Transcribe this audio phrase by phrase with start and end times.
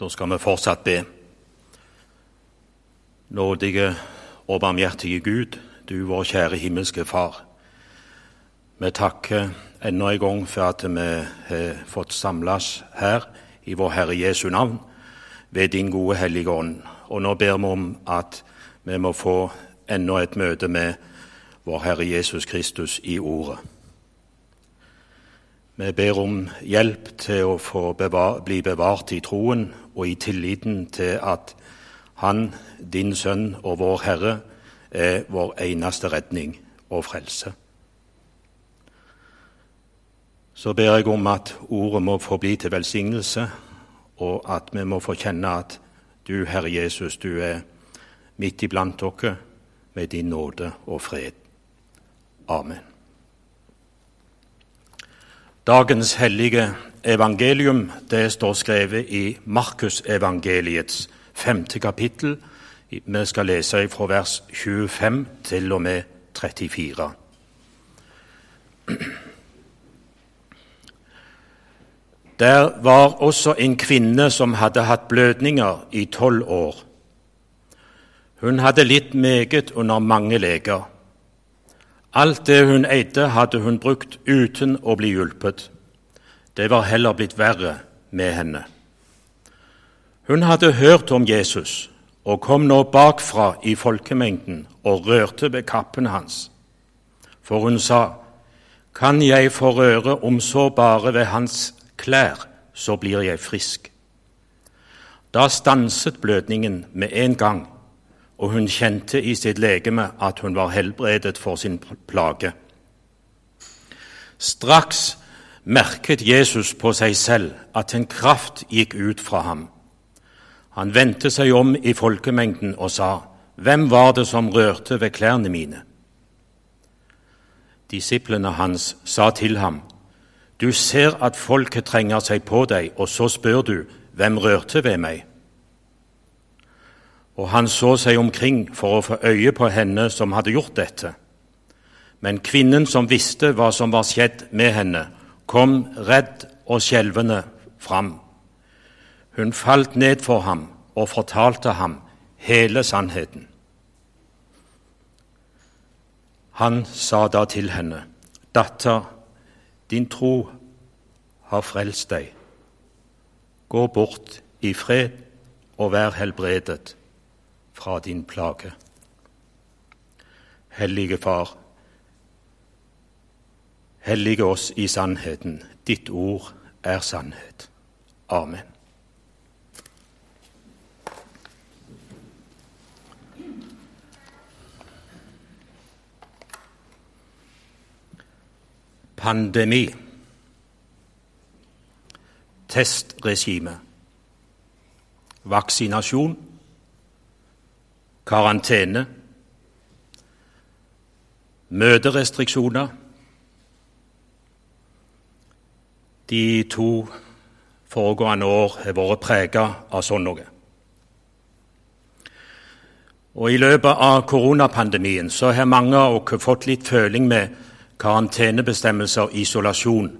[0.00, 1.02] Da skal vi fortsatt be.
[3.28, 3.94] Nådige
[4.48, 7.42] og barmhjertige Gud, du vår kjære himmelske Far.
[8.78, 9.50] Vi takker
[9.84, 11.04] enda en gang for at vi
[11.48, 13.28] har fått samles her
[13.64, 14.78] i vår Herre Jesu navn
[15.50, 16.80] ved din gode Hellige Ånd.
[17.08, 18.44] Og nå ber vi om at
[18.84, 19.50] vi må få
[19.88, 20.94] enda et møte med
[21.64, 23.58] vår Herre Jesus Kristus i Ordet.
[25.76, 30.86] Vi ber om hjelp til å få bevar, bli bevart i troen og i tilliten
[30.92, 31.54] til at
[32.20, 32.54] Han,
[32.92, 34.40] din Sønn og vår Herre,
[34.90, 36.58] er vår eneste redning
[36.90, 37.52] og frelse.
[40.54, 43.46] Så ber jeg om at ordet må få bli til velsignelse,
[44.16, 45.80] og at vi må få kjenne at
[46.28, 47.62] du, Herre Jesus, du er
[48.36, 49.36] midt iblant dere
[49.94, 51.32] med din nåde og fred.
[52.48, 52.89] Amen.
[55.70, 56.74] Dagens hellige
[57.04, 62.36] evangelium det står skrevet i Markusevangeliets femte kapittel.
[62.90, 66.02] Vi skal lese fra vers 25 til og med
[66.40, 67.12] 34.
[72.38, 76.82] Der var også en kvinne som hadde hatt blødninger i tolv år.
[78.40, 80.89] Hun hadde litt meget under mange leger.
[82.12, 85.70] Alt det hun eide, hadde hun brukt uten å bli hjulpet.
[86.56, 87.76] Det var heller blitt verre
[88.10, 88.64] med henne.
[90.26, 91.90] Hun hadde hørt om Jesus
[92.24, 96.50] og kom nå bakfra i folkemengden og rørte ved kappen hans.
[97.42, 98.16] For hun sa,
[98.94, 103.92] Kan jeg få røre om så bare ved hans klær, så blir jeg frisk.
[105.34, 107.68] Da stanset blødningen med en gang,
[108.40, 112.52] og hun kjente i sitt legeme at hun var helbredet for sin plage.
[114.38, 115.18] Straks
[115.64, 119.68] merket Jesus på seg selv at en kraft gikk ut fra ham.
[120.72, 123.18] Han vendte seg om i folkemengden og sa,
[123.60, 125.82] Hvem var det som rørte ved klærne mine?
[127.90, 129.82] Disiplene hans sa til ham,
[130.60, 133.76] du ser at folket trenger seg på deg, og så spør du,
[134.12, 135.24] hvem rørte ved meg?
[137.40, 141.14] Og han så seg omkring for å få øye på henne som hadde gjort dette.
[142.20, 145.06] Men kvinnen som visste hva som var skjedd med henne,
[145.48, 147.40] kom redd og skjelvende
[147.80, 148.18] fram.
[149.38, 151.96] Hun falt ned for ham og fortalte ham
[152.44, 153.48] hele sannheten.
[156.60, 158.04] Han sa da til henne,
[158.54, 159.06] Datter,
[159.90, 160.50] din tro
[161.48, 162.34] har frelst deg.
[163.70, 165.14] Gå bort i fred
[165.78, 166.99] og vær helbredet
[167.80, 168.72] fra din plage.
[170.68, 171.56] Hellige Far,
[173.98, 175.62] hellige oss i sannheten.
[175.86, 177.70] Ditt ord er sannhet.
[178.28, 178.70] Amen.
[189.20, 189.94] pandemi,
[192.68, 193.80] testregime,
[195.44, 196.49] vaksinasjon,
[198.30, 199.06] karantene,
[201.70, 202.86] møterestriksjoner.
[206.30, 207.08] De to
[207.90, 210.46] foregående år har vært preget av sånn noe.
[213.34, 217.54] Og I løpet av koronapandemien så har mange av oss fått litt føling med
[217.98, 220.10] karantenebestemmelser og isolasjon.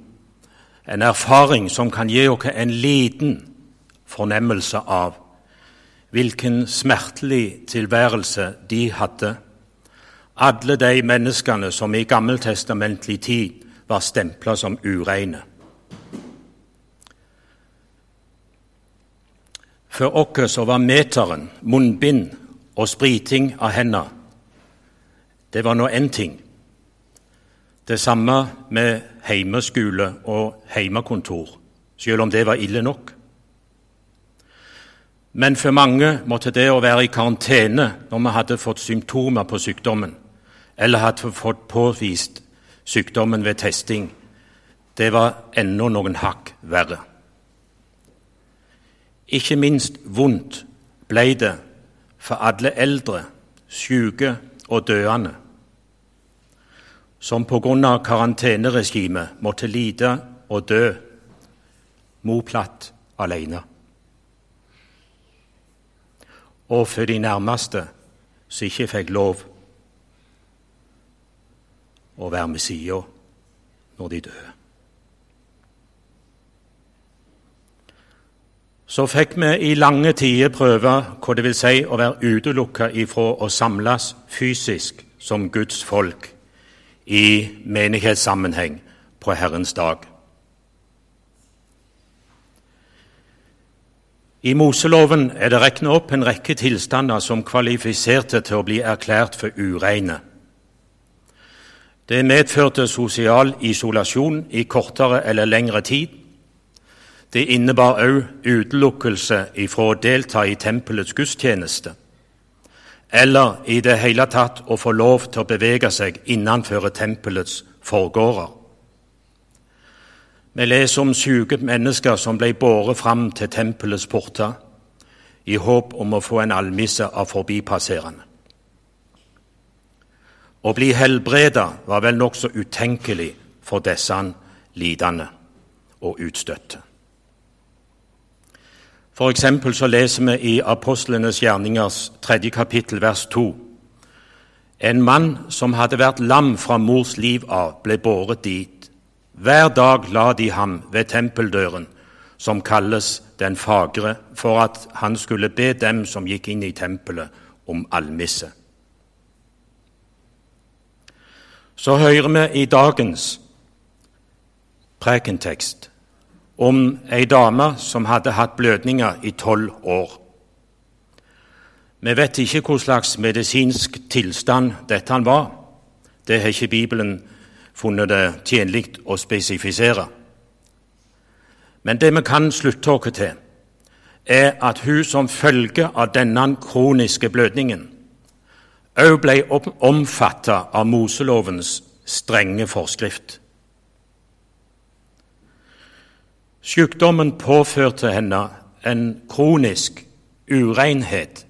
[0.90, 3.36] En erfaring som kan gi oss en liten
[4.06, 5.29] fornemmelse av
[6.10, 9.36] hvilken smertelig tilværelse de hadde,
[10.36, 13.50] alle de menneskene som i gammeltestamentlig tid
[13.88, 15.42] var stempla som ureine.
[19.88, 22.30] For oss så var meteren, munnbind
[22.76, 24.20] og spriting av hendene
[25.52, 26.40] det var nå én ting.
[27.88, 31.48] Det samme med heimeskole og heimekontor,
[31.96, 33.12] selv om det var ille nok.
[35.32, 39.58] Men for mange måtte det å være i karantene når vi hadde fått symptomer på
[39.58, 40.16] sykdommen,
[40.76, 42.42] eller hadde fått påvist
[42.84, 44.10] sykdommen ved testing,
[44.98, 46.98] det var enda noen hakk verre.
[49.30, 50.64] Ikke minst vondt
[51.08, 51.52] ble det
[52.18, 53.22] for alle eldre,
[53.68, 54.34] syke
[54.68, 55.36] og døende
[57.20, 57.98] som pga.
[58.04, 60.18] karanteneregimet måtte lide
[60.48, 60.92] og dø
[62.22, 63.62] moplatt alene.
[66.70, 67.84] Og for de nærmeste
[68.48, 69.42] som ikke fikk lov
[72.20, 73.02] å være med sida
[73.98, 74.60] når de døde.
[78.90, 83.28] så fikk vi i lange tider prøve hva det vil si å være utelukka ifra
[83.38, 86.26] å samles fysisk som Guds folk
[87.06, 88.80] i menighetssammenheng
[89.22, 90.09] på Herrens dag.
[94.42, 99.34] I Moseloven er det regnet opp en rekke tilstander som kvalifiserte til å bli erklært
[99.36, 100.16] for ureine.
[102.08, 106.08] Det medførte sosial isolasjon i kortere eller lengre tid,
[107.30, 111.92] det innebar òg utelukkelse ifra å delta i tempelets gudstjeneste,
[113.12, 118.59] eller i det hele tatt å få lov til å bevege seg innenfor tempelets forgårder.
[120.52, 124.52] Vi leser om syke mennesker som ble båret fram til tempelets porter
[125.46, 128.26] i håp om å få en almisse av forbipasserende.
[130.60, 133.30] Å bli helbredet var vel nokså utenkelig
[133.64, 134.18] for disse
[134.74, 135.28] lidende
[136.00, 136.80] og utstøtte.
[139.20, 143.54] For eksempel så leser vi i Apostlenes gjerningers tredje kapittel, vers to.
[144.80, 148.79] En mann som hadde vært lam fra mors liv av, ble båret dit.
[149.40, 151.86] Hver dag la de ham ved tempeldøren,
[152.38, 157.28] som kalles Den fagre, for at han skulle be dem som gikk inn i tempelet,
[157.66, 158.50] om almisse.
[161.76, 163.40] Så hører vi i dagens
[165.00, 165.90] prekentekst
[166.58, 170.20] om ei dame som hadde hatt blødninger i tolv år.
[172.00, 175.50] Vi vet ikke hva slags medisinsk tilstand dette var.
[176.28, 177.22] Det har ikke Bibelen
[177.80, 180.06] funnet det tjenlig å spesifisere.
[181.82, 183.38] Men det vi kan slutte oss til,
[184.26, 187.88] er at hun som følge av denne kroniske blødningen
[189.00, 189.36] òg ble
[189.80, 193.38] omfattet av Moselovens strenge forskrift.
[196.60, 198.42] Sykdommen påførte henne
[198.84, 200.04] en kronisk
[200.50, 201.46] urenhet,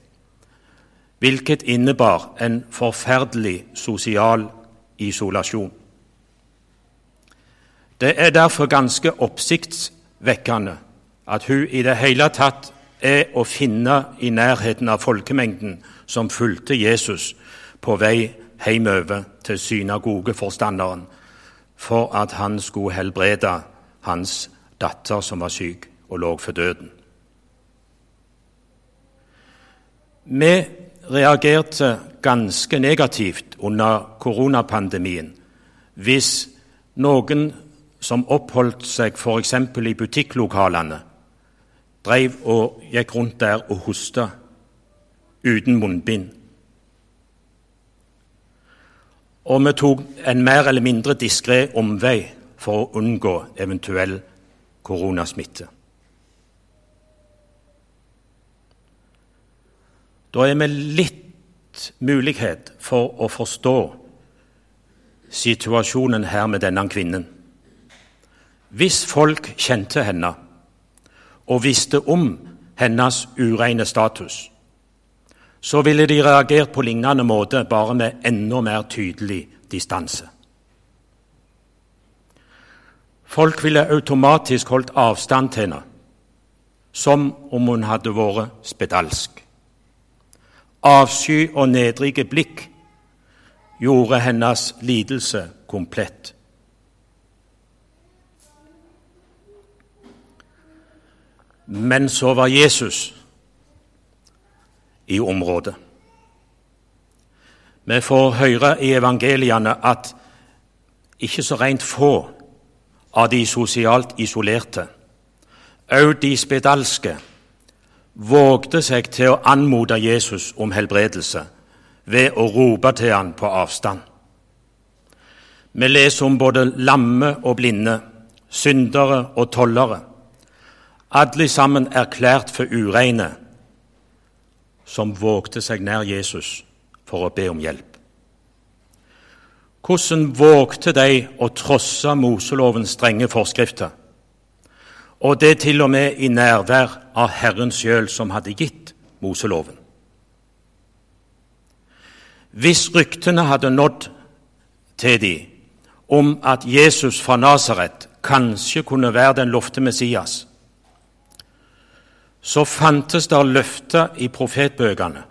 [1.18, 4.46] hvilket innebar en forferdelig sosial
[4.98, 5.72] isolasjon.
[8.00, 10.76] Det er derfor ganske oppsiktsvekkende
[11.28, 16.74] at hun i det hele tatt er å finne i nærheten av folkemengden som fulgte
[16.74, 17.34] Jesus
[17.80, 18.30] på vei
[18.64, 21.06] hjemover til synagogeforstanderen
[21.76, 23.60] for at han skulle helbrede
[24.00, 24.50] hans
[24.80, 26.90] datter som var syk og lå for døden.
[30.24, 30.64] Vi
[31.10, 35.34] reagerte ganske negativt under koronapandemien
[35.94, 36.48] hvis
[36.96, 37.50] noen
[38.00, 39.54] som oppholdt seg f.eks.
[39.54, 41.00] i butikklokalene,
[42.04, 44.30] drev og gikk rundt der og hosta
[45.44, 46.30] uten munnbind.
[49.44, 52.28] Og vi tok en mer eller mindre diskré omvei
[52.60, 54.18] for å unngå eventuell
[54.84, 55.66] koronasmitte.
[60.30, 60.68] Da er vi
[61.00, 63.76] litt mulighet for å forstå
[65.30, 67.26] situasjonen her med denne kvinnen.
[68.70, 70.34] Hvis folk kjente henne
[71.50, 72.38] og visste om
[72.78, 74.50] hennes ureine status,
[75.60, 80.28] så ville de reagert på lignende måte, bare med enda mer tydelig distanse.
[83.24, 85.82] Folk ville automatisk holdt avstand til henne,
[86.92, 89.44] som om hun hadde vært spedalsk.
[90.82, 92.64] Avsky og nedrige blikk
[93.80, 96.34] gjorde hennes lidelse komplett.
[101.72, 103.14] Men så var Jesus
[105.06, 105.74] i området.
[107.84, 110.16] Vi får høre i evangeliene at
[111.20, 112.28] ikke så rent få
[113.14, 114.86] av de sosialt isolerte,
[115.90, 117.16] òg de spedalske,
[118.14, 121.44] vågde seg til å anmode Jesus om helbredelse
[122.10, 123.98] ved å rope til han på avstand.
[125.72, 128.00] Vi leser om både lamme og blinde,
[128.48, 130.00] syndere og tollere,
[131.10, 133.32] alle sammen erklært for ureine,
[134.84, 136.60] som vågte seg nær Jesus
[137.06, 137.86] for å be om hjelp.
[139.86, 143.90] Hvordan vågte de å trosse Moselovens strenge forskrifter?
[145.20, 149.76] Og det til og med i nærvær av Herren sjøl, som hadde gitt Moseloven.
[152.50, 154.08] Hvis ryktene hadde nådd
[154.98, 155.34] til de
[156.10, 160.46] om at Jesus fra Nasaret kanskje kunne være den lovte Messias,
[162.40, 165.22] så fantes det løfter i profetbøkene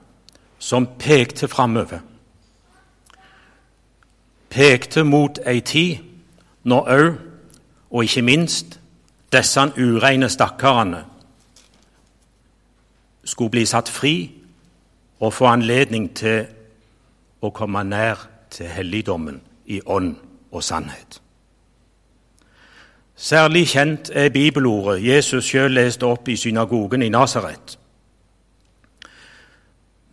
[0.60, 2.00] som pekte framover
[4.50, 5.98] pekte mot ei tid
[6.64, 7.14] når òg,
[7.90, 8.80] og ikke minst,
[9.34, 11.04] disse ureine stakkarene
[13.24, 14.14] skulle bli satt fri
[15.20, 16.48] og få anledning til
[17.42, 20.16] å komme nær til helligdommen i ånd
[20.52, 21.22] og sannhet.
[23.22, 27.74] Særlig kjent er bibelordet Jesus sjøl leste opp i synagogen i Nasaret.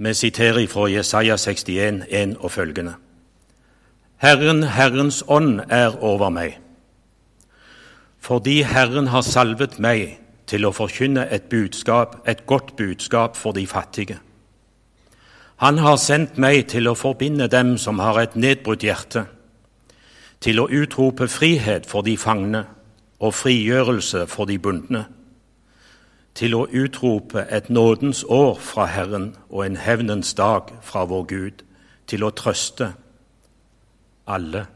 [0.02, 2.96] Vi siterer fra Jesaja 61, 1 og følgende.
[4.18, 6.58] Herren, Herrens ånd er over meg,
[8.18, 10.18] fordi Herren har salvet meg
[10.50, 14.18] til å forkynne et budskap, et godt budskap for de fattige.
[15.62, 19.28] Han har sendt meg til å forbinde dem som har et nedbrutt hjerte,
[20.40, 22.66] til å utrope frihet for de fangne
[23.20, 25.06] og frigjørelse for de bundne,
[26.36, 31.62] til å utrope et nådens år fra Herren og en hevnens dag fra vår Gud,
[32.06, 32.92] til å trøste
[34.26, 34.66] alle.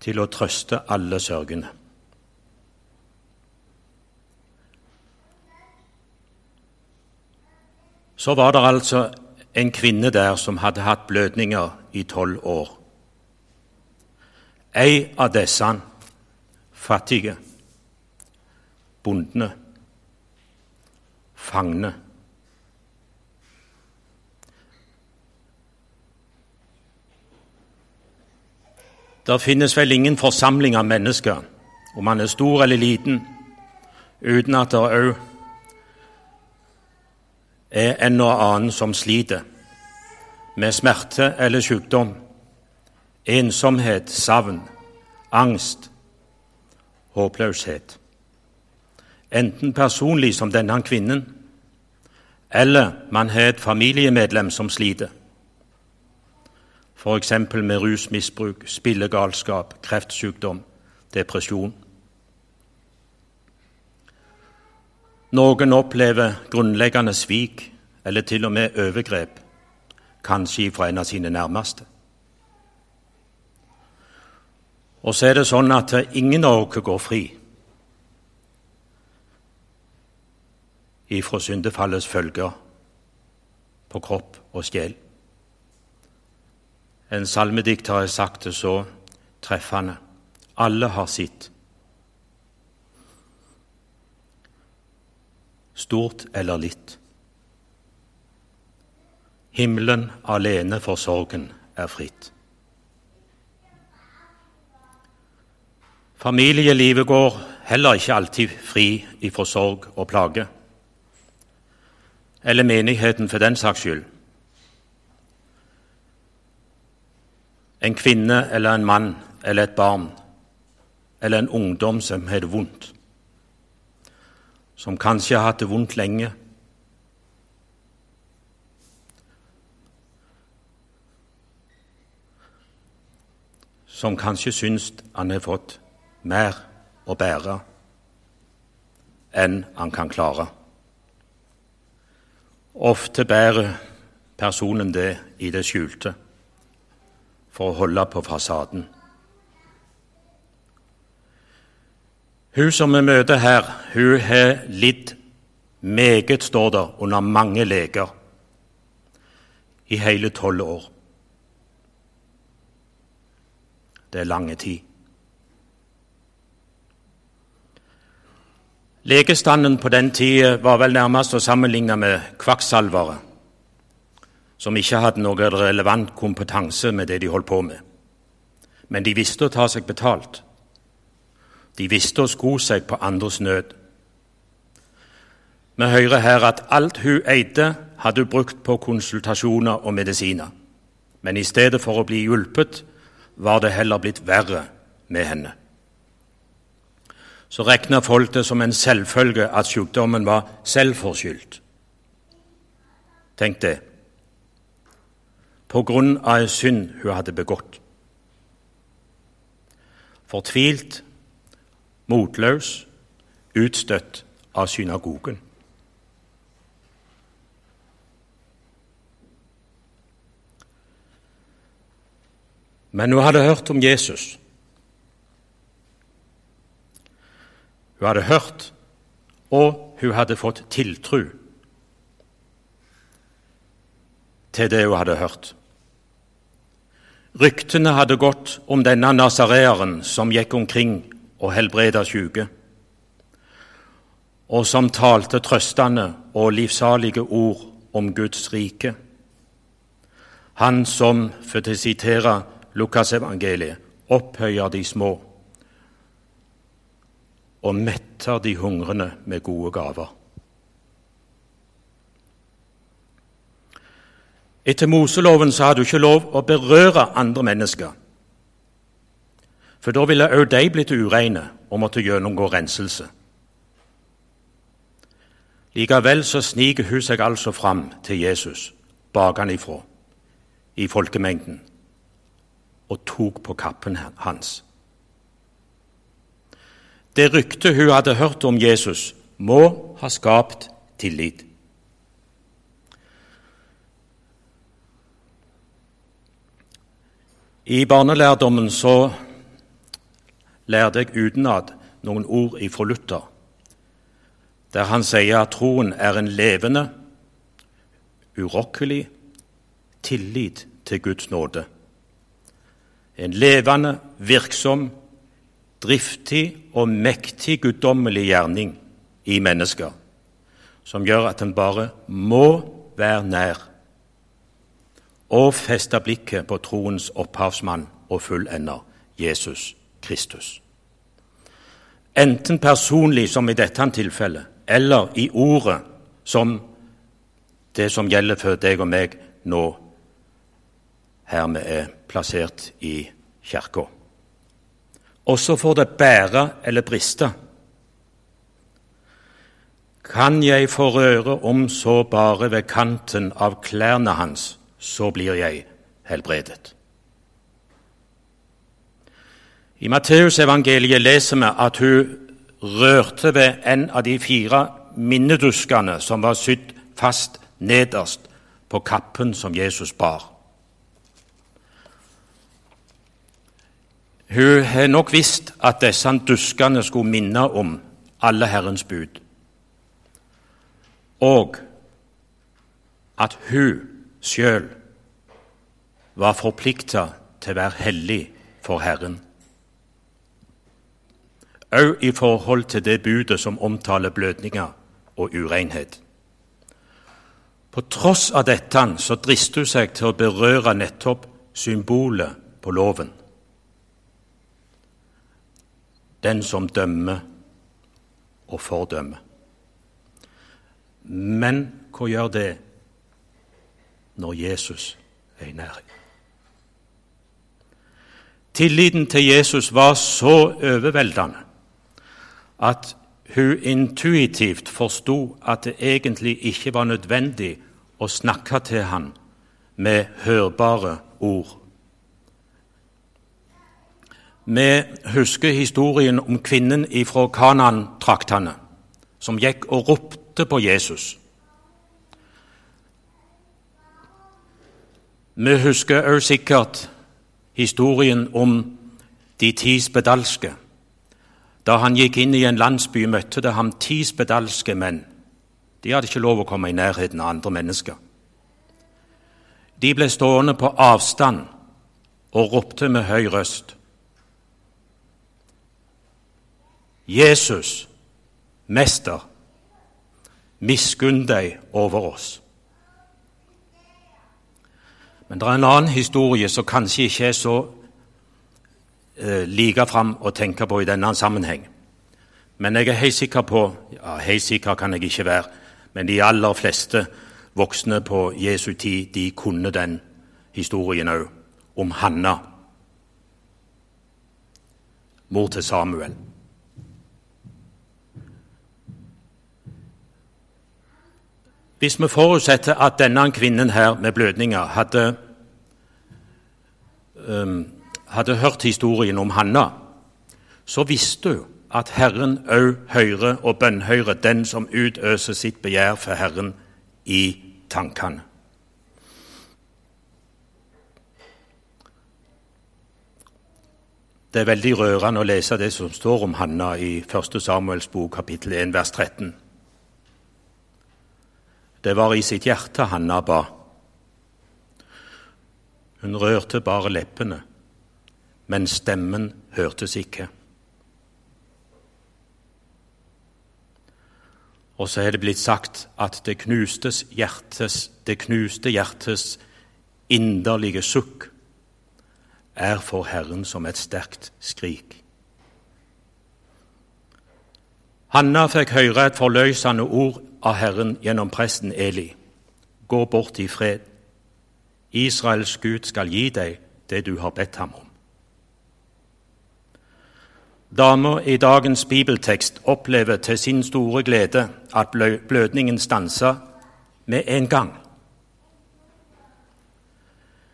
[0.00, 1.72] Til å trøste alle sørgende.
[8.20, 9.06] Så var det altså
[9.56, 12.79] en kvinne der som hadde hatt blødninger i tolv år.
[14.74, 15.66] Ei av disse
[16.72, 17.36] fattige,
[19.02, 19.50] bondene,
[21.34, 21.92] fangne.
[29.26, 31.42] Det finnes vel ingen forsamling av mennesker,
[31.96, 33.20] om man er stor eller liten,
[34.20, 35.12] uten at det òg
[37.70, 39.42] er en og annen som sliter
[40.56, 42.14] med smerte eller sykdom,
[43.26, 44.62] ensomhet, savn,
[45.32, 45.90] angst,
[47.10, 47.98] håpløshet.
[49.32, 51.34] Enten personlig som denne kvinnen,
[52.50, 55.08] eller man har et familiemedlem som sliter,
[56.96, 57.32] f.eks.
[57.54, 60.62] med rusmisbruk, spillegalskap, kreftsykdom,
[61.14, 61.74] depresjon.
[65.32, 67.72] Noen opplever grunnleggende svik
[68.04, 69.40] eller til og med overgrep,
[70.24, 71.89] kanskje fra en av sine nærmeste.
[75.02, 77.20] Og så er det sånn at ingen av oss går fri
[81.10, 82.52] ifra syndefallets følger
[83.90, 84.92] på kropp og sjel.
[87.10, 88.84] En salmedikter har sagt det så
[89.42, 89.96] treffende.
[90.56, 91.50] Alle har sitt.
[95.80, 96.98] stort eller litt.
[99.56, 102.30] Himmelen alene for sorgen er fritt.
[106.20, 110.46] Familielivet går heller ikke alltid fri ifra sorg og plage.
[112.44, 114.04] Eller menigheten, for den saks skyld.
[117.80, 120.10] En kvinne eller en mann eller et barn
[121.22, 122.92] eller en ungdom som har det vondt
[124.80, 126.30] som kanskje har hatt det vondt lenge.
[133.86, 135.76] Som kanskje syns han har fått
[136.22, 136.56] mer
[137.06, 137.58] å bære
[139.40, 140.46] enn han kan klare.
[142.74, 143.74] Ofte bærer
[144.38, 146.14] personen det i det skjulte
[147.50, 148.86] for å holde på fasaden.
[152.56, 155.14] Hun som vi møter her, hun har lidd
[155.80, 158.10] meget, står det, under mange leger
[159.86, 160.88] i hele tolv år.
[164.12, 164.89] Det er lange tid.
[169.10, 173.16] Legestanden på den tida var vel nærmest å sammenligne med kvakksalvere,
[174.54, 177.80] som ikke hadde noe relevant kompetanse med det de holdt på med.
[178.86, 180.44] Men de visste å ta seg betalt.
[181.74, 183.74] De visste å sko seg på andres nød.
[185.74, 190.54] Vi hører her at alt hun eide, hadde hun brukt på konsultasjoner og medisiner.
[191.22, 192.84] Men i stedet for å bli hjulpet,
[193.36, 194.68] var det heller blitt verre
[195.08, 195.59] med henne.
[197.50, 201.62] Så regna folk det som en selvfølge at sykdommen var selvforskyldt.
[203.36, 203.80] Tenk det.
[205.68, 207.80] På grunn av en synd hun hadde begått.
[210.30, 211.02] Fortvilt
[212.06, 212.86] motløs,
[213.54, 215.40] utstøtt av synagogen.
[222.90, 224.39] Men hun hadde hørt om Jesus.
[228.00, 228.72] Hun hadde hørt,
[229.50, 231.20] og hun hadde fått tiltro
[234.52, 235.54] til det hun hadde hørt.
[237.40, 240.96] Ryktene hadde gått om denne nasareeren som gikk omkring
[241.38, 242.48] og helbreda syke.
[244.50, 247.60] og som talte trøstende og livsalige ord
[247.94, 248.94] om Guds rike.
[250.54, 252.42] Han som, for å sitere
[252.74, 253.78] Lukasevangeliet,
[254.10, 255.12] opphøyer de små
[257.62, 260.16] og metter de hungrende med gode gaver.
[264.64, 267.92] Etter Moseloven så har du ikke lov å berøre andre mennesker.
[269.80, 273.08] For da ville òg de blitt ureine og måtte gjennomgå renselse.
[275.74, 278.72] Likevel så sniker hun seg altså fram til Jesus
[279.12, 279.80] bakenifra
[280.76, 281.60] i folkemengden
[282.88, 284.64] og tok på kappen hans.
[287.16, 291.44] Det ryktet hun hadde hørt om Jesus, må ha skapt tillit.
[297.70, 299.10] I barnelærdommen så
[300.66, 303.26] lærte jeg utenat noen ord ifra Luther,
[304.74, 306.88] der han sier at troen er en levende,
[308.38, 309.04] urokkelig
[310.02, 311.64] tillit til Guds nåde.
[313.18, 314.88] En levende, virksom,
[315.82, 318.74] driftig og mektig guddommelig gjerning
[319.24, 319.90] i mennesker,
[320.84, 322.60] som gjør at en bare må
[322.98, 323.66] være nær
[325.30, 328.84] og feste blikket på troens opphavsmann og fullender,
[329.18, 330.62] Jesus Kristus.
[332.16, 335.78] Enten personlig, som i dette tilfellet, eller i ordet,
[336.24, 336.60] som
[337.76, 339.62] det som gjelder for deg og meg nå,
[341.30, 343.06] her vi er plassert i
[343.42, 343.86] kirka.
[345.30, 347.30] Og så får det bære eller briste.
[350.04, 355.64] Kan jeg røre om så bare ved kanten av klærne hans, så blir jeg
[356.10, 356.74] helbredet.
[359.80, 362.10] I Matteusevangeliet leser vi at hun
[362.62, 364.66] rørte ved en av de fire
[364.96, 368.26] minneduskene som var sydd fast nederst
[368.68, 370.29] på kappen som Jesus bar.
[374.30, 377.80] Hun har nok visst at disse duskene skulle minne om
[378.22, 379.18] alle Herrens bud,
[381.20, 381.56] og
[383.18, 383.80] at hun
[384.20, 384.68] sjøl
[386.14, 387.06] var forplikta
[387.40, 388.20] til å være hellig
[388.62, 389.18] for Herren.
[391.74, 394.68] Òg i forhold til det budet som omtaler blødninger
[395.16, 396.00] og urenhet.
[397.70, 403.19] På tross av dette så drister hun seg til å berøre nettopp symbolet på loven.
[406.22, 407.20] Den som dømmer
[408.48, 409.18] og fordømmer.
[411.04, 411.62] Men
[411.96, 412.50] hva gjør det
[414.20, 414.98] når Jesus
[415.40, 415.96] er i nærheten.
[418.54, 421.38] Tilliten til Jesus var så overveldende
[422.60, 422.96] at
[423.34, 427.54] hun intuitivt forsto at det egentlig ikke var nødvendig
[428.00, 429.12] å snakke til han
[429.76, 431.59] med hørbare ord.
[434.52, 438.56] Vi husker historien om kvinnen ifra Kanan-traktene
[439.22, 441.18] som gikk og ropte på Jesus.
[445.34, 446.90] Vi husker også sikkert
[447.54, 448.78] historien om
[449.40, 450.52] de ti spedalske.
[451.66, 455.04] Da han gikk inn i en landsby, møtte det ham ti spedalske menn.
[455.84, 457.94] De hadde ikke lov å komme i nærheten av andre mennesker.
[459.82, 461.46] De ble stående på avstand
[462.32, 463.76] og ropte med høy røst.
[467.10, 467.88] Jesus,
[468.66, 469.28] Mester,
[470.60, 472.28] miskunn deg over oss.
[475.28, 477.56] Men det er en annen historie som kanskje ikke er så
[479.16, 481.66] eh, like fram å tenke på i denne sammenheng.
[482.62, 485.50] Men jeg er helt sikker på ja, Helt sikker kan jeg ikke være,
[485.94, 487.06] men de aller fleste
[487.58, 490.00] voksne på Jesu tid de kunne den
[490.54, 491.26] historien òg,
[491.76, 492.38] om Hanna,
[495.30, 496.29] mor til Samuel.
[501.80, 505.16] Hvis vi forutsetter at denne kvinnen her med blødninger hadde,
[507.28, 507.72] um,
[508.08, 509.64] hadde hørt historien om Hanna,
[510.64, 516.14] så visste hun at Herren òg hører og bønnhører den som utøser sitt begjær for
[516.14, 516.54] Herren
[517.06, 517.36] i
[517.70, 518.20] tankene.
[524.34, 527.40] Det er veldig rørende å lese det som står om Hanna i 1.
[527.42, 529.32] Samuels bok, kapittel 1, vers 13.
[531.84, 533.40] Det var i sitt hjerte Hanna ba.
[536.00, 537.40] Hun rørte bare leppene,
[538.52, 540.28] men stemmen hørtes ikke.
[544.80, 546.38] Og så er det blitt sagt at det,
[547.12, 549.38] hjertes, det knuste hjertes
[550.08, 551.28] inderlige sukk
[552.56, 554.96] er for Herren som et sterkt skrik.
[558.10, 562.14] Hanna fikk høre et forløsende ord av Herren gjennom presten Eli.
[562.88, 563.80] Gå bort i fred.
[564.92, 566.58] Israels Gud skal gi deg
[566.90, 567.86] det du har bedt ham om.
[570.76, 574.88] Damer i dagens bibeltekst opplever til sin store glede at
[575.28, 576.34] blødningen stansa
[577.06, 577.72] med en gang.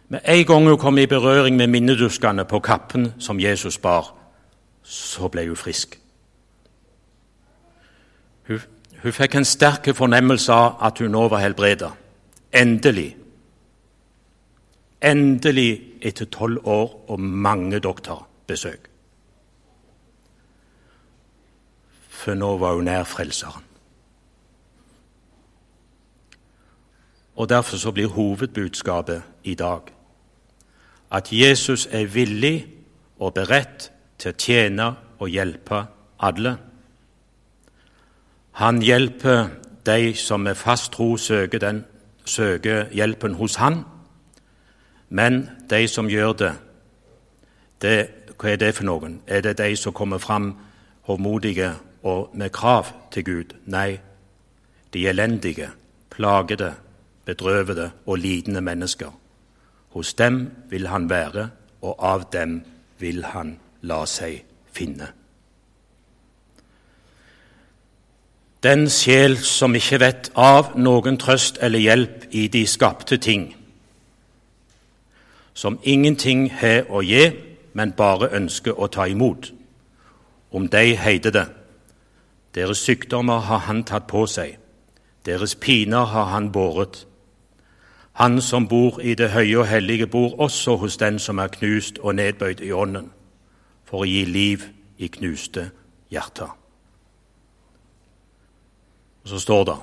[0.09, 4.15] Med en gang hun kom i berøring med minneduskene på kappen som Jesus bar,
[4.83, 6.01] så ble hun frisk.
[8.49, 8.61] Hun,
[9.03, 11.93] hun fikk en sterk fornemmelse av at hun nå var helbredet.
[12.53, 13.17] Endelig.
[15.03, 15.71] Endelig
[16.03, 18.91] etter tolv år og mange doktorbesøk.
[22.27, 23.63] for nå var hun nær Frelseren.
[27.37, 29.81] Og Derfor så blir hovedbudskapet i dag
[31.13, 32.67] at Jesus er villig
[33.19, 34.89] og beredt til å tjene
[35.21, 35.85] og hjelpe
[36.19, 36.57] alle.
[38.57, 39.49] Han hjelper
[39.87, 41.85] de som med fast tro søker, den,
[42.25, 43.85] søker hjelpen hos Han,
[45.09, 46.53] men de som gjør det,
[47.83, 47.99] det,
[48.41, 49.21] hva er det for noen?
[49.27, 50.55] Er det de som kommer fram
[51.07, 53.55] hovmodige og med krav til Gud.
[53.67, 53.99] Nei,
[54.93, 55.69] de elendige,
[56.11, 56.75] plagede,
[57.25, 59.11] bedrøvede og lidende mennesker.
[59.89, 61.49] Hos dem vil han være,
[61.83, 62.63] og av dem
[62.99, 64.43] vil han la seg
[64.73, 65.13] finne.
[68.67, 73.53] Den sjel som ikke vet av noen trøst eller hjelp i de skapte ting,
[75.55, 77.29] som ingenting har å gi,
[77.79, 79.53] men bare ønsker å ta imot.
[80.51, 81.47] Om de heter det
[82.57, 84.57] deres sykdommer har han tatt på seg,
[85.29, 87.05] deres piner har han båret.
[88.19, 92.03] Han som bor i det høye og hellige, bor også hos den som er knust
[92.03, 93.13] og nedbøyd i ånden,
[93.85, 94.65] for å gi liv
[94.99, 95.71] i knuste
[96.11, 96.66] hjerter.
[99.27, 99.75] Og så står det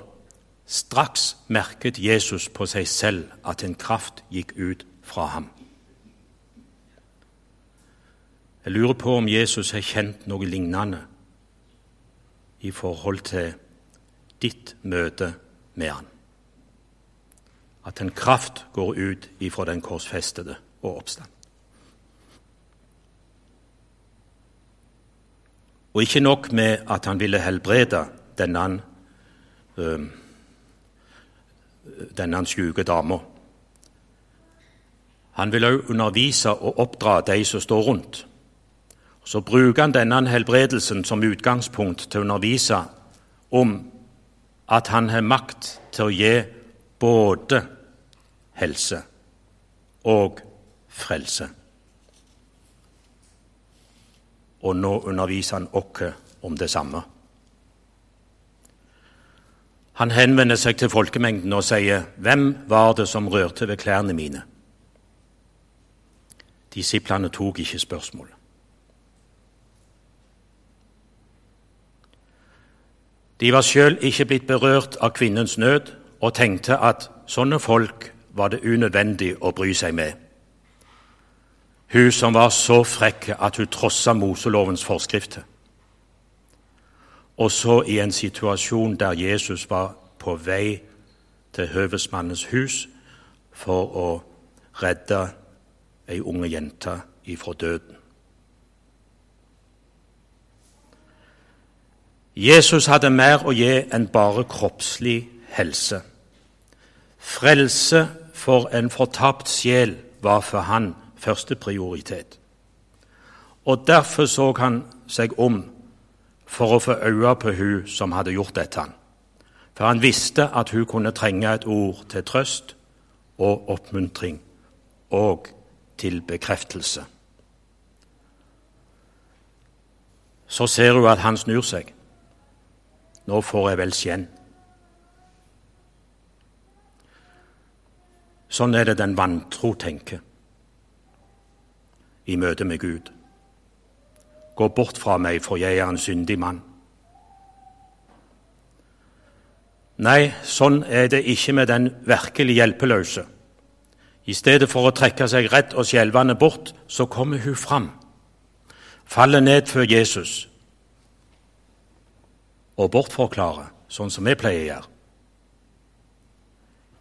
[0.65, 5.49] straks merket Jesus på seg selv at en kraft gikk ut fra ham.
[8.63, 11.01] Jeg lurer på om Jesus har kjent noe lignende
[12.63, 13.51] i forhold til
[14.39, 15.33] ditt møte
[15.75, 16.07] med Han.
[17.83, 21.27] At en kraft går ut ifra den korsfestede og oppstand.
[25.93, 28.05] Og ikke nok med at han ville helbrede
[28.39, 28.79] denne,
[32.17, 33.19] denne sjuke dama.
[35.33, 38.27] Han vil også undervise og oppdra de som står rundt.
[39.25, 42.83] Så bruker han denne helbredelsen som utgangspunkt til å undervise
[43.51, 43.77] om
[44.69, 46.33] at han har makt til å gi
[46.99, 47.63] både
[48.59, 49.01] helse
[50.03, 50.41] og
[50.87, 51.47] frelse.
[54.63, 56.03] Og nå underviser han oss
[56.43, 57.01] om det samme.
[59.93, 64.41] Han henvender seg til folkemengden og sier, 'Hvem var det som rørte ved klærne mine?'
[66.73, 68.33] Disiplene tok ikke spørsmålet.
[73.39, 78.47] De var sjøl ikke blitt berørt av kvinnens nød og tenkte at sånne folk var
[78.47, 80.13] det unødvendig å bry seg med.
[81.93, 85.43] Hun som var så frekk at hun trossa Moselovens forskrifter.
[87.37, 90.81] Og så i en situasjon der Jesus var på vei
[91.53, 92.87] til høvesmannens hus
[93.51, 94.07] for å
[94.83, 95.27] redde
[96.07, 97.95] ei unge jente ifra døden.
[102.35, 106.01] Jesus hadde mer å gi enn bare kroppslig helse.
[107.17, 112.39] Frelse for en fortapt sjel var for han første prioritet.
[113.65, 115.72] Og Derfor så han seg om
[116.53, 118.85] for å få øye på hun som hadde gjort dette.
[119.73, 122.75] For han visste at hun kunne trenge et ord til trøst
[123.41, 124.37] og oppmuntring
[125.09, 125.49] og
[125.97, 127.05] til bekreftelse.
[130.47, 131.89] Så ser hun at han snur seg.
[133.25, 134.27] Nå får jeg vel skjenn.
[138.53, 140.21] Sånn er det den vantro tenker
[142.29, 143.09] i møte med Gud.
[144.55, 146.61] Gå bort fra meg, for jeg er en syndig mann.
[150.03, 153.25] Nei, sånn er det ikke med den virkelig hjelpeløse.
[154.25, 157.91] I stedet for å trekke seg rett og skjelvende bort, så kommer hun fram,
[159.05, 160.47] faller ned før Jesus,
[162.77, 164.89] og bortforklare sånn som vi pleier å gjøre.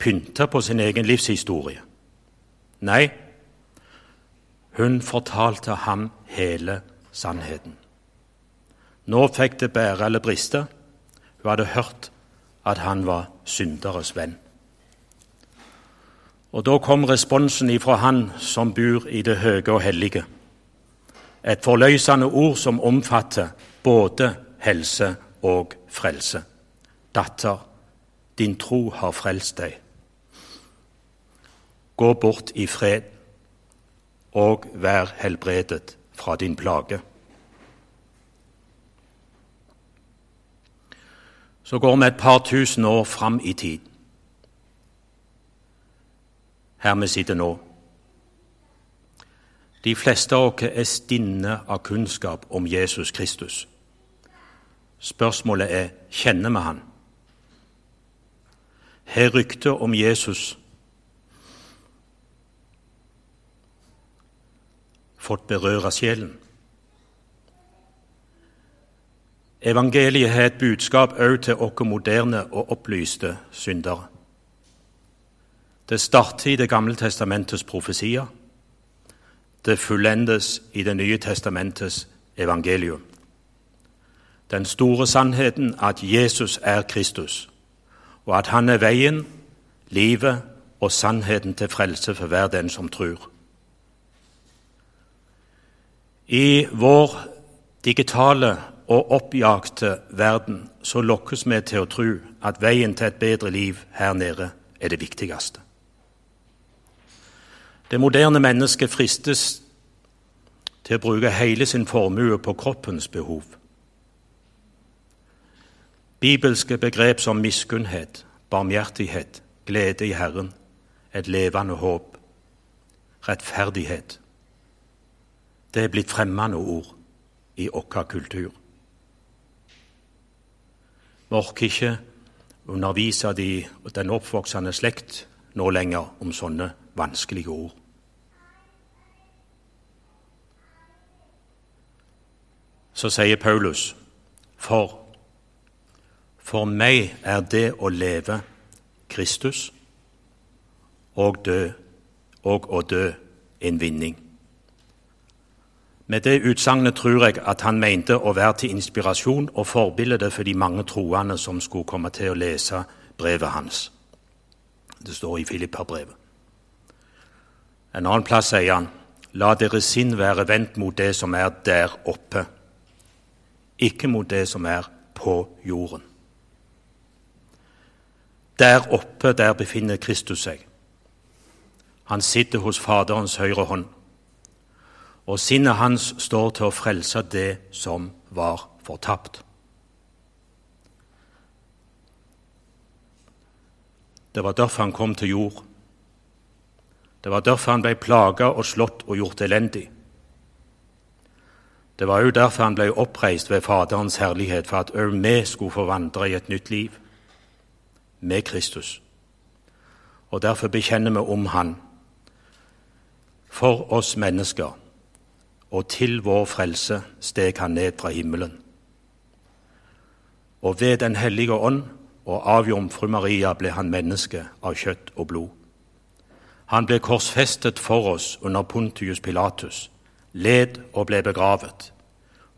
[0.02, 1.80] Pynte på sin egen livshistorie.
[2.82, 3.04] Nei,
[4.76, 6.80] hun fortalte ham hele
[7.12, 7.76] sannheten.
[9.06, 10.66] Nå fikk det bære eller briste.
[11.42, 12.10] Hun hadde hørt
[12.66, 14.36] at han var synderes venn.
[16.52, 20.24] Og da kom responsen ifra han som bor i det høye og hellige.
[21.44, 23.48] Et forløsende ord som omfatter
[23.82, 26.42] både helse og frelse.
[27.14, 27.66] Datter,
[28.38, 29.78] din tro har frelst deg.
[31.96, 33.02] Gå bort i fred
[34.32, 37.00] og vær helbredet fra din plage.
[41.62, 43.78] Så går vi et par tusen år fram i tid.
[46.76, 47.58] Her vi sitter nå.
[49.84, 53.68] De fleste av oss er stinne av kunnskap om Jesus Kristus.
[54.98, 56.82] Spørsmålet er kjenner vi han?
[59.04, 60.58] Har ryktet om Jesus
[65.22, 66.32] fått berøre sjelen?
[69.62, 74.08] Evangeliet har et budskap òg til oss moderne og opplyste syndere.
[75.88, 78.26] Det starter i Det gamle testamentets profesier.
[79.64, 83.02] Det fullendes i Det nye testamentets evangelium.
[84.50, 87.50] Den store sannheten at Jesus er Kristus,
[88.26, 89.26] og at han er veien,
[89.88, 90.42] livet
[90.80, 93.31] og sannheten til frelse for hver den som tror.
[96.28, 97.16] I vår
[97.84, 98.56] digitale
[98.86, 102.06] og oppjagte verden så lokkes vi til å tro
[102.42, 105.60] at veien til et bedre liv her nede er det viktigste.
[107.90, 109.62] Det moderne mennesket fristes
[110.84, 113.42] til å bruke hele sin formue på kroppens behov.
[116.20, 120.52] Bibelske begrep som miskunnhet, barmhjertighet, glede i Herren,
[121.14, 122.16] et levende håp,
[123.28, 124.21] rettferdighet
[125.74, 126.94] Det er blitt fremmede ord
[127.56, 128.52] i vår kultur.
[131.28, 131.98] Vi orker ikke
[132.66, 137.72] undervise de, den oppvoksende slekt nå lenger om sånne vanskelige ord.
[142.92, 143.96] Så sier Paulus,
[144.56, 144.98] for
[146.42, 148.42] for meg er det å leve
[149.08, 149.70] Kristus
[151.16, 151.70] og dø
[152.44, 153.06] og å dø
[153.62, 154.18] en vinning.
[156.12, 160.44] Med det utsagnet tror jeg at han mente å være til inspirasjon og forbilde for
[160.44, 162.82] de mange troende som skulle komme til å lese
[163.16, 163.78] brevet hans.
[165.00, 166.18] Det står i Filippa-brevet.
[167.96, 168.90] En annen plass sier han
[169.40, 172.44] La deres sinn være vendt mot det som er der oppe,
[173.78, 176.04] ikke mot det som er på jorden.
[178.58, 180.60] Der oppe, der befinner Kristus seg.
[182.04, 183.88] Han sitter hos Faderens høyre hånd
[185.26, 189.42] og sinnet hans står til å frelse det som var fortapt.
[194.34, 195.62] Det var derfor han kom til jord.
[197.24, 199.90] Det var derfor han ble plaga og slått og gjort elendig.
[201.98, 205.70] Det var òg derfor han ble oppreist ved Faderens herlighet, for at òg vi skulle
[205.70, 206.98] få vandre i et nytt liv
[208.20, 209.02] med Kristus.
[210.30, 211.76] Og derfor bekjenner vi om Han
[213.50, 214.81] for oss mennesker
[215.72, 218.58] og til vår frelse steg han ned fra himmelen.
[220.62, 221.82] Og ved Den hellige ånd
[222.26, 225.48] og av jomfru Maria ble han menneske av kjøtt og blod.
[226.66, 229.90] Han ble korsfestet for oss under Pontius Pilatus,
[230.32, 231.92] led og ble begravet,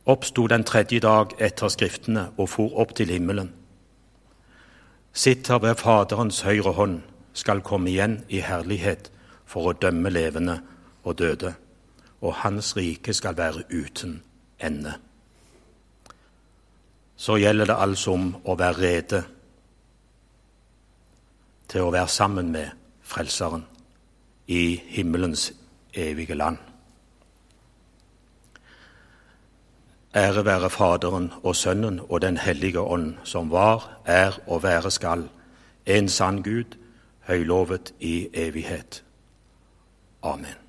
[0.06, 3.52] oppsto den tredje dag etter Skriftene og for opp til himmelen.
[5.12, 7.00] Sitter ved Faderens høyre hånd,
[7.32, 9.10] skal komme igjen i herlighet
[9.46, 10.60] for å dømme levende
[11.02, 11.54] og døde
[12.24, 14.22] og hans rike skal være uten
[14.60, 14.94] ende.
[17.16, 19.22] Så gjelder det altså om å være rede
[21.68, 22.72] til å være sammen med
[23.04, 23.66] Frelseren
[24.48, 25.52] i himmelens
[25.92, 26.58] evige land.
[30.14, 35.28] Ære være Faderen og Sønnen og Den hellige ånd, som var, er og være skal,
[35.86, 36.78] en sann Gud,
[37.26, 39.02] høylovet i evighet.
[40.22, 40.63] Amen.